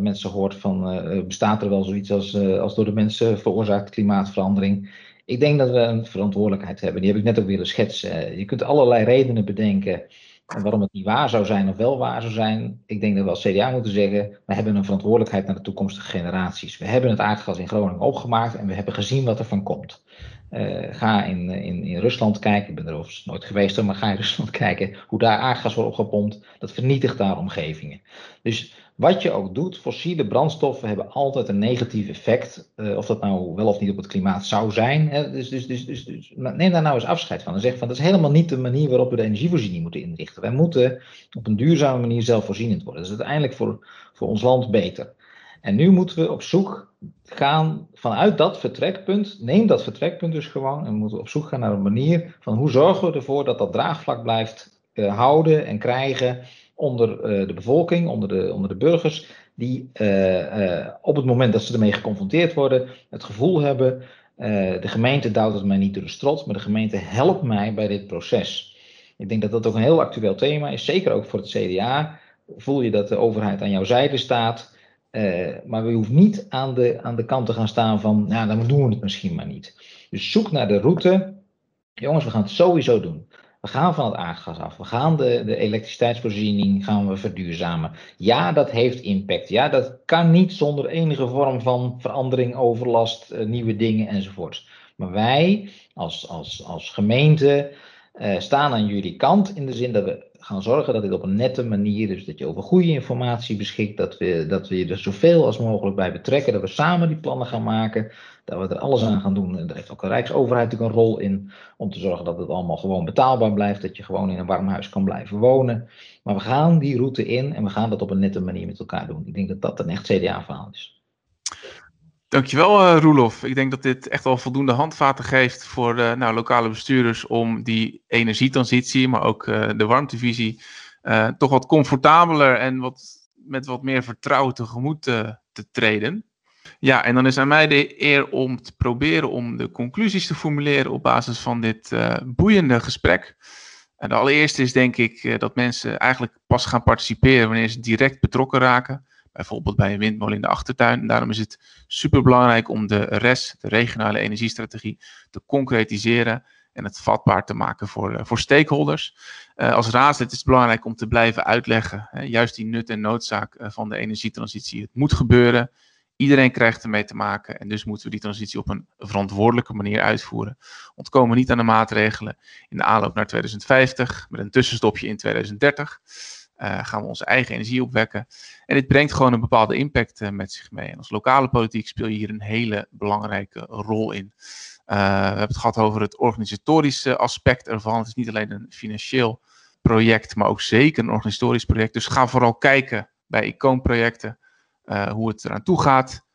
mensen 0.00 0.30
hoort 0.30 0.54
van 0.54 1.02
bestaat 1.26 1.62
er 1.62 1.68
wel 1.68 1.84
zoiets 1.84 2.12
als, 2.12 2.36
als 2.36 2.74
door 2.74 2.84
de 2.84 2.92
mensen 2.92 3.38
veroorzaakte 3.38 3.92
klimaatverandering. 3.92 4.90
Ik 5.28 5.40
denk 5.40 5.58
dat 5.58 5.70
we 5.70 5.78
een 5.78 6.06
verantwoordelijkheid 6.06 6.80
hebben. 6.80 7.00
Die 7.00 7.10
heb 7.10 7.20
ik 7.20 7.26
net 7.26 7.38
ook 7.38 7.46
willen 7.46 7.66
schetsen. 7.66 8.38
Je 8.38 8.44
kunt 8.44 8.62
allerlei 8.62 9.04
redenen 9.04 9.44
bedenken 9.44 10.02
en 10.46 10.62
waarom 10.62 10.80
het 10.80 10.92
niet 10.92 11.04
waar 11.04 11.28
zou 11.28 11.44
zijn 11.44 11.68
of 11.68 11.76
wel 11.76 11.98
waar 11.98 12.20
zou 12.20 12.32
zijn, 12.32 12.82
ik 12.86 13.00
denk 13.00 13.16
dat 13.16 13.24
we 13.24 13.30
als 13.30 13.42
CDA 13.42 13.70
moeten 13.70 13.92
zeggen, 13.92 14.38
we 14.46 14.54
hebben 14.54 14.76
een 14.76 14.84
verantwoordelijkheid 14.84 15.46
naar 15.46 15.54
de 15.54 15.60
toekomstige 15.60 16.08
generaties. 16.08 16.78
We 16.78 16.84
hebben 16.84 17.10
het 17.10 17.20
aardgas 17.20 17.58
in 17.58 17.68
Groningen 17.68 18.00
opgemaakt 18.00 18.54
en 18.54 18.66
we 18.66 18.74
hebben 18.74 18.94
gezien 18.94 19.24
wat 19.24 19.38
er 19.38 19.44
van 19.44 19.62
komt. 19.62 20.04
Uh, 20.50 20.86
ga 20.90 21.24
in, 21.24 21.50
in, 21.50 21.84
in 21.84 21.98
Rusland 21.98 22.38
kijken, 22.38 22.68
ik 22.68 22.74
ben 22.74 22.86
er 22.86 22.92
overigens 22.92 23.24
nooit 23.24 23.44
geweest, 23.44 23.82
maar 23.82 23.94
ga 23.94 24.10
in 24.10 24.16
Rusland 24.16 24.50
kijken 24.64 24.96
hoe 25.06 25.18
daar 25.18 25.38
aardgas 25.38 25.74
wordt 25.74 25.90
opgepompt. 25.90 26.40
Dat 26.58 26.72
vernietigt 26.72 27.18
daar 27.18 27.38
omgevingen. 27.38 28.00
Dus 28.42 28.74
wat 28.98 29.22
je 29.22 29.30
ook 29.30 29.54
doet, 29.54 29.78
fossiele 29.78 30.26
brandstoffen 30.26 30.88
hebben 30.88 31.10
altijd 31.10 31.48
een 31.48 31.58
negatief 31.58 32.08
effect. 32.08 32.72
Uh, 32.76 32.96
of 32.96 33.06
dat 33.06 33.20
nou 33.20 33.54
wel 33.54 33.66
of 33.66 33.80
niet 33.80 33.90
op 33.90 33.96
het 33.96 34.06
klimaat 34.06 34.46
zou 34.46 34.70
zijn. 34.70 35.08
Hè. 35.08 35.30
Dus, 35.30 35.48
dus, 35.48 35.66
dus, 35.66 35.86
dus, 35.86 36.04
dus 36.04 36.32
neem 36.34 36.72
daar 36.72 36.82
nou 36.82 36.94
eens 36.94 37.04
afscheid 37.04 37.42
van. 37.42 37.54
En 37.54 37.60
zeg 37.60 37.78
van 37.78 37.88
dat 37.88 37.96
is 37.96 38.02
helemaal 38.02 38.30
niet 38.30 38.48
de 38.48 38.58
manier 38.58 38.88
waarop 38.88 39.10
we 39.10 39.16
de 39.16 39.22
energievoorziening 39.22 39.82
moeten 39.82 40.00
inrichten. 40.00 40.42
Wij 40.42 40.50
moeten 40.50 41.02
op 41.36 41.46
een 41.46 41.56
duurzame 41.56 42.00
manier 42.00 42.22
zelfvoorzienend 42.22 42.82
worden. 42.82 43.02
Dat 43.02 43.10
is 43.10 43.16
uiteindelijk 43.18 43.56
voor, 43.56 43.86
voor 44.12 44.28
ons 44.28 44.42
land 44.42 44.70
beter. 44.70 45.12
En 45.60 45.74
nu 45.74 45.90
moeten 45.90 46.16
we 46.16 46.32
op 46.32 46.42
zoek 46.42 46.92
gaan 47.24 47.88
vanuit 47.94 48.38
dat 48.38 48.58
vertrekpunt. 48.58 49.38
Neem 49.40 49.66
dat 49.66 49.82
vertrekpunt 49.82 50.32
dus 50.32 50.46
gewoon. 50.46 50.86
En 50.86 50.92
we 50.92 50.98
moeten 50.98 51.18
op 51.18 51.28
zoek 51.28 51.46
gaan 51.46 51.60
naar 51.60 51.72
een 51.72 51.82
manier 51.82 52.36
van 52.40 52.54
hoe 52.54 52.70
zorgen 52.70 53.10
we 53.10 53.16
ervoor 53.16 53.44
dat 53.44 53.58
dat 53.58 53.72
draagvlak 53.72 54.22
blijft 54.22 54.80
uh, 54.94 55.16
houden 55.16 55.66
en 55.66 55.78
krijgen 55.78 56.40
onder 56.78 57.10
uh, 57.10 57.46
de 57.46 57.54
bevolking, 57.54 58.08
onder 58.08 58.28
de, 58.28 58.52
onder 58.52 58.68
de 58.68 58.76
burgers, 58.76 59.26
die 59.54 59.90
uh, 60.00 60.86
op 61.02 61.16
het 61.16 61.24
moment 61.24 61.52
dat 61.52 61.62
ze 61.62 61.72
ermee 61.72 61.92
geconfronteerd 61.92 62.54
worden, 62.54 62.88
het 63.10 63.24
gevoel 63.24 63.60
hebben, 63.60 64.02
de 64.80 64.88
gemeente 64.88 65.30
duwt 65.30 65.54
het 65.54 65.64
mij 65.64 65.76
niet 65.76 65.94
door 65.94 66.02
de 66.02 66.08
strot, 66.08 66.46
maar 66.46 66.54
de 66.54 66.62
gemeente 66.62 66.96
helpt 66.96 67.42
mij 67.42 67.74
bij 67.74 67.88
dit 67.88 68.06
proces. 68.06 68.76
Ik 69.16 69.28
denk 69.28 69.42
dat 69.42 69.50
dat 69.50 69.66
ook 69.66 69.74
een 69.74 69.82
heel 69.82 70.00
actueel 70.00 70.34
thema 70.34 70.68
is, 70.68 70.84
zeker 70.84 71.12
ook 71.12 71.24
voor 71.24 71.38
het 71.38 71.48
CDA. 71.48 72.18
Voel 72.56 72.80
je 72.80 72.90
dat 72.90 73.08
de 73.08 73.16
overheid 73.16 73.62
aan 73.62 73.70
jouw 73.70 73.84
zijde 73.84 74.16
staat, 74.16 74.74
maar 75.66 75.84
we 75.84 75.92
hoeven 75.92 76.14
niet 76.14 76.46
aan 76.48 76.74
de, 76.74 76.98
aan 77.02 77.16
de 77.16 77.24
kant 77.24 77.46
te 77.46 77.52
gaan 77.52 77.68
staan 77.68 78.00
van, 78.00 78.24
nou 78.28 78.48
dan 78.48 78.66
doen 78.66 78.84
we 78.84 78.90
het 78.90 79.02
misschien 79.02 79.34
maar 79.34 79.46
niet. 79.46 79.74
Dus 80.10 80.30
zoek 80.30 80.52
naar 80.52 80.68
de 80.68 80.80
route. 80.80 81.34
Jongens, 81.94 82.24
we 82.24 82.30
gaan 82.30 82.42
het 82.42 82.50
sowieso 82.50 83.00
doen. 83.00 83.26
We 83.60 83.68
gaan 83.68 83.94
van 83.94 84.04
het 84.04 84.14
aardgas 84.14 84.58
af. 84.58 84.76
We 84.76 84.84
gaan 84.84 85.16
de, 85.16 85.42
de 85.44 85.56
elektriciteitsvoorziening 85.56 86.84
gaan 86.84 87.08
we 87.08 87.16
verduurzamen. 87.16 87.92
Ja, 88.16 88.52
dat 88.52 88.70
heeft 88.70 89.00
impact. 89.00 89.48
Ja, 89.48 89.68
dat 89.68 89.98
kan 90.04 90.30
niet 90.30 90.52
zonder 90.52 90.86
enige 90.86 91.28
vorm 91.28 91.60
van 91.60 91.96
verandering, 91.98 92.54
overlast, 92.54 93.32
uh, 93.32 93.46
nieuwe 93.46 93.76
dingen 93.76 94.08
enzovoort. 94.08 94.64
Maar 94.96 95.10
wij 95.10 95.70
als, 95.94 96.28
als, 96.28 96.64
als 96.64 96.90
gemeente 96.90 97.72
uh, 98.20 98.38
staan 98.38 98.72
aan 98.72 98.86
jullie 98.86 99.16
kant 99.16 99.56
in 99.56 99.66
de 99.66 99.72
zin 99.72 99.92
dat 99.92 100.04
we 100.04 100.26
gaan 100.48 100.62
zorgen 100.62 100.92
dat 100.92 101.02
dit 101.02 101.12
op 101.12 101.22
een 101.22 101.36
nette 101.36 101.64
manier, 101.64 102.08
dus 102.08 102.24
dat 102.24 102.38
je 102.38 102.46
over 102.46 102.62
goede 102.62 102.88
informatie 102.88 103.56
beschikt, 103.56 103.96
dat 103.96 104.18
we, 104.18 104.46
dat 104.48 104.68
we 104.68 104.78
je 104.78 104.86
er 104.86 104.98
zoveel 104.98 105.44
als 105.44 105.58
mogelijk 105.58 105.96
bij 105.96 106.12
betrekken, 106.12 106.52
dat 106.52 106.62
we 106.62 106.68
samen 106.68 107.08
die 107.08 107.16
plannen 107.16 107.46
gaan 107.46 107.62
maken, 107.62 108.10
dat 108.44 108.58
we 108.58 108.74
er 108.74 108.80
alles 108.80 109.02
aan 109.04 109.20
gaan 109.20 109.34
doen. 109.34 109.58
En 109.58 109.66
daar 109.66 109.76
heeft 109.76 109.90
ook 109.90 110.00
de 110.00 110.08
Rijksoverheid 110.08 110.70
natuurlijk 110.70 110.90
een 110.90 111.02
rol 111.02 111.18
in, 111.18 111.50
om 111.76 111.90
te 111.90 111.98
zorgen 111.98 112.24
dat 112.24 112.38
het 112.38 112.48
allemaal 112.48 112.76
gewoon 112.76 113.04
betaalbaar 113.04 113.52
blijft, 113.52 113.82
dat 113.82 113.96
je 113.96 114.02
gewoon 114.02 114.30
in 114.30 114.38
een 114.38 114.46
warm 114.46 114.68
huis 114.68 114.88
kan 114.88 115.04
blijven 115.04 115.38
wonen. 115.38 115.88
Maar 116.22 116.34
we 116.34 116.40
gaan 116.40 116.78
die 116.78 116.96
route 116.96 117.26
in 117.26 117.54
en 117.54 117.64
we 117.64 117.70
gaan 117.70 117.90
dat 117.90 118.02
op 118.02 118.10
een 118.10 118.18
nette 118.18 118.40
manier 118.40 118.66
met 118.66 118.78
elkaar 118.78 119.06
doen. 119.06 119.22
Ik 119.26 119.34
denk 119.34 119.48
dat 119.48 119.60
dat 119.60 119.80
een 119.80 119.88
echt 119.88 120.06
CDA-verhaal 120.06 120.68
is. 120.72 121.02
Dankjewel, 122.28 122.80
uh, 122.80 123.00
Roelof. 123.00 123.44
Ik 123.44 123.54
denk 123.54 123.70
dat 123.70 123.82
dit 123.82 124.08
echt 124.08 124.24
wel 124.24 124.36
voldoende 124.36 124.72
handvaten 124.72 125.24
geeft 125.24 125.64
voor 125.64 125.98
uh, 125.98 126.12
nou, 126.12 126.34
lokale 126.34 126.68
bestuurders 126.68 127.26
om 127.26 127.62
die 127.62 128.04
energietransitie, 128.06 129.08
maar 129.08 129.22
ook 129.22 129.46
uh, 129.46 129.68
de 129.76 129.86
warmtevisie, 129.86 130.60
toch 131.38 131.50
wat 131.50 131.66
comfortabeler 131.66 132.56
en 132.56 132.78
wat, 132.78 133.02
met 133.34 133.66
wat 133.66 133.82
meer 133.82 134.02
vertrouwen 134.02 134.54
tegemoet 134.54 135.02
te, 135.02 135.38
te 135.52 135.70
treden. 135.70 136.24
Ja, 136.78 137.04
en 137.04 137.14
dan 137.14 137.26
is 137.26 137.38
aan 137.38 137.48
mij 137.48 137.66
de 137.66 138.02
eer 138.02 138.28
om 138.28 138.62
te 138.62 138.76
proberen 138.76 139.30
om 139.30 139.56
de 139.56 139.70
conclusies 139.70 140.26
te 140.26 140.34
formuleren 140.34 140.92
op 140.92 141.02
basis 141.02 141.38
van 141.38 141.60
dit 141.60 141.92
boeiende 142.24 142.80
gesprek. 142.80 143.36
En 143.96 144.08
de 144.08 144.14
allereerste 144.14 144.62
is 144.62 144.72
denk 144.72 144.96
ik 144.96 145.40
dat 145.40 145.56
mensen 145.56 145.98
eigenlijk 145.98 146.38
pas 146.46 146.66
gaan 146.66 146.82
participeren 146.82 147.48
wanneer 147.48 147.68
ze 147.68 147.80
direct 147.80 148.20
betrokken 148.20 148.60
raken 148.60 149.06
bijvoorbeeld 149.38 149.76
bij 149.76 149.92
een 149.92 149.98
windmolen 149.98 150.34
in 150.34 150.40
de 150.40 150.48
achtertuin. 150.48 151.00
En 151.00 151.06
daarom 151.06 151.30
is 151.30 151.38
het 151.38 151.84
superbelangrijk 151.86 152.68
om 152.68 152.86
de 152.86 153.04
RES, 153.04 153.56
de 153.58 153.68
regionale 153.68 154.18
energiestrategie, 154.18 154.98
te 155.30 155.42
concretiseren 155.46 156.44
en 156.72 156.84
het 156.84 156.98
vatbaar 156.98 157.44
te 157.44 157.54
maken 157.54 157.88
voor, 157.88 158.26
voor 158.26 158.38
stakeholders. 158.38 159.16
als 159.54 159.90
raadslid 159.90 160.30
is 160.30 160.36
het 160.36 160.46
belangrijk 160.46 160.84
om 160.84 160.94
te 160.94 161.06
blijven 161.06 161.44
uitleggen, 161.44 162.08
juist 162.28 162.54
die 162.54 162.66
nut 162.66 162.90
en 162.90 163.00
noodzaak 163.00 163.56
van 163.58 163.88
de 163.88 163.96
energietransitie. 163.96 164.80
Het 164.80 164.94
moet 164.94 165.12
gebeuren. 165.12 165.70
Iedereen 166.16 166.52
krijgt 166.52 166.82
ermee 166.82 167.04
te 167.04 167.14
maken 167.14 167.58
en 167.58 167.68
dus 167.68 167.84
moeten 167.84 168.04
we 168.04 168.10
die 168.10 168.20
transitie 168.20 168.58
op 168.58 168.68
een 168.68 168.86
verantwoordelijke 168.98 169.74
manier 169.74 170.00
uitvoeren. 170.00 170.58
Ontkomen 170.94 171.36
niet 171.36 171.50
aan 171.50 171.56
de 171.56 171.62
maatregelen 171.62 172.36
in 172.68 172.76
de 172.76 172.82
aanloop 172.82 173.14
naar 173.14 173.26
2050 173.26 174.26
met 174.30 174.40
een 174.40 174.50
tussenstopje 174.50 175.06
in 175.06 175.16
2030. 175.16 176.00
Uh, 176.58 176.84
gaan 176.84 177.00
we 177.00 177.08
onze 177.08 177.24
eigen 177.24 177.54
energie 177.54 177.82
opwekken. 177.82 178.26
En 178.66 178.74
dit 178.74 178.86
brengt 178.86 179.12
gewoon 179.12 179.32
een 179.32 179.40
bepaalde 179.40 179.76
impact 179.76 180.20
uh, 180.20 180.28
met 180.28 180.52
zich 180.52 180.70
mee. 180.70 180.88
En 180.88 180.98
als 180.98 181.10
lokale 181.10 181.48
politiek 181.48 181.86
speel 181.86 182.06
je 182.06 182.16
hier 182.16 182.30
een 182.30 182.42
hele 182.42 182.86
belangrijke 182.90 183.60
rol 183.60 184.12
in. 184.12 184.32
Uh, 184.34 184.96
we 184.96 185.26
hebben 185.26 185.46
het 185.46 185.56
gehad 185.56 185.78
over 185.78 186.00
het 186.00 186.18
organisatorische 186.18 187.16
aspect 187.16 187.68
ervan. 187.68 187.98
Het 187.98 188.06
is 188.06 188.14
niet 188.14 188.28
alleen 188.28 188.50
een 188.50 188.66
financieel 188.70 189.40
project, 189.82 190.36
maar 190.36 190.48
ook 190.48 190.60
zeker 190.60 191.02
een 191.02 191.10
organisatorisch 191.10 191.64
project. 191.64 191.92
Dus 191.92 192.06
ga 192.06 192.26
vooral 192.26 192.54
kijken 192.54 193.10
bij 193.26 193.46
icoonprojecten 193.46 194.38
hoe 195.12 195.28
het 195.28 195.44
eraan 195.44 195.62
toe 195.62 195.80
gaat. 195.82 196.26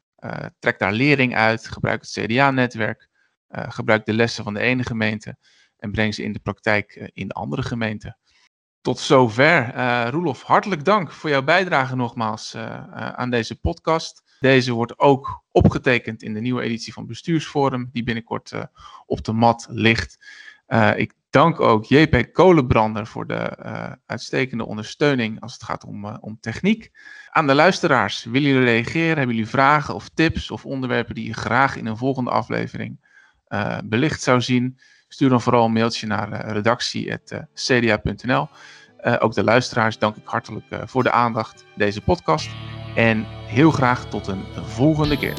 trek 0.60 0.80
daar 0.80 0.94
lering 0.94 1.36
uit. 1.36 1.68
Gebruik 1.68 2.02
het 2.02 2.12
CDA-netwerk. 2.12 3.10
gebruik 3.50 4.06
de 4.06 4.14
lessen 4.14 4.44
van 4.44 4.54
de 4.54 4.60
ene 4.60 4.84
gemeente. 4.84 5.38
En 5.78 5.92
breng 5.92 6.14
ze 6.14 6.24
in 6.24 6.34
de 6.34 6.40
praktijk 6.40 7.12
in 7.14 7.28
de 7.28 7.34
andere 7.34 7.62
gemeenten. 7.62 8.18
Tot 8.84 9.00
zover. 9.00 9.76
Uh, 9.76 10.08
Roelof, 10.10 10.42
hartelijk 10.42 10.86
dank 10.86 11.12
voor 11.12 11.30
jouw 11.30 11.44
bijdrage 11.44 11.96
nogmaals 11.96 12.56
uh, 12.56 12.62
uh, 12.64 13.10
aan 13.10 13.30
deze 13.30 13.60
podcast. 13.60 14.24
Deze 14.40 14.74
wordt 14.74 15.00
ook 15.00 15.44
opgetekend 15.52 16.24
in 16.24 16.34
de 16.34 16.40
nieuwe 16.40 16.62
editie 16.62 16.94
van 16.94 17.08
Bestuursforum, 17.08 17.90
die 17.92 18.04
binnenkort 18.04 18.54
op 19.06 19.24
de 19.24 19.34
mat 19.34 19.68
ligt. 19.70 20.26
ik 20.96 21.14
dank 21.30 21.60
ook 21.60 21.86
JP 21.86 22.34
Kolenbrander 22.34 23.08
voor 23.08 23.28
de 23.28 23.58
uitstekende 24.06 24.66
ondersteuning 24.66 25.42
als 25.42 25.54
het 25.54 25.64
gaat 25.64 25.86
om, 25.86 26.06
om 26.06 26.38
techniek. 26.40 26.92
Aan 27.30 27.48
de 27.48 27.56
luisteraars, 27.56 28.24
willen 28.24 28.50
jullie 28.50 28.66
reageren? 28.66 29.18
Hebben 29.18 29.36
jullie 29.36 29.50
vragen 29.50 29.96
of 29.96 30.10
tips 30.10 30.52
of 30.52 30.66
onderwerpen 30.66 31.16
die 31.16 31.28
je 31.28 31.34
graag 31.34 31.76
in 31.76 31.86
een 31.86 31.98
volgende 31.98 32.30
aflevering 32.30 33.06
belicht 33.84 34.22
zou 34.22 34.42
zien? 34.42 34.78
Stuur 35.14 35.30
dan 35.30 35.42
vooral 35.42 35.66
een 35.66 35.72
mailtje 35.72 36.08
naar 36.08 36.32
uh, 36.32 36.52
redactie.cda.nl. 36.52 38.48
Uh, 39.04 39.16
ook 39.20 39.34
de 39.34 39.44
luisteraars 39.44 39.98
dank 39.98 40.16
ik 40.16 40.22
hartelijk 40.26 40.66
uh, 40.70 40.80
voor 40.86 41.04
de 41.04 41.12
aandacht 41.12 41.66
deze 41.76 42.02
podcast. 42.02 42.50
En 42.96 43.26
heel 43.46 43.72
graag 43.72 44.06
tot 44.06 44.28
een 44.28 44.44
volgende 44.66 45.18
keer. 45.18 45.36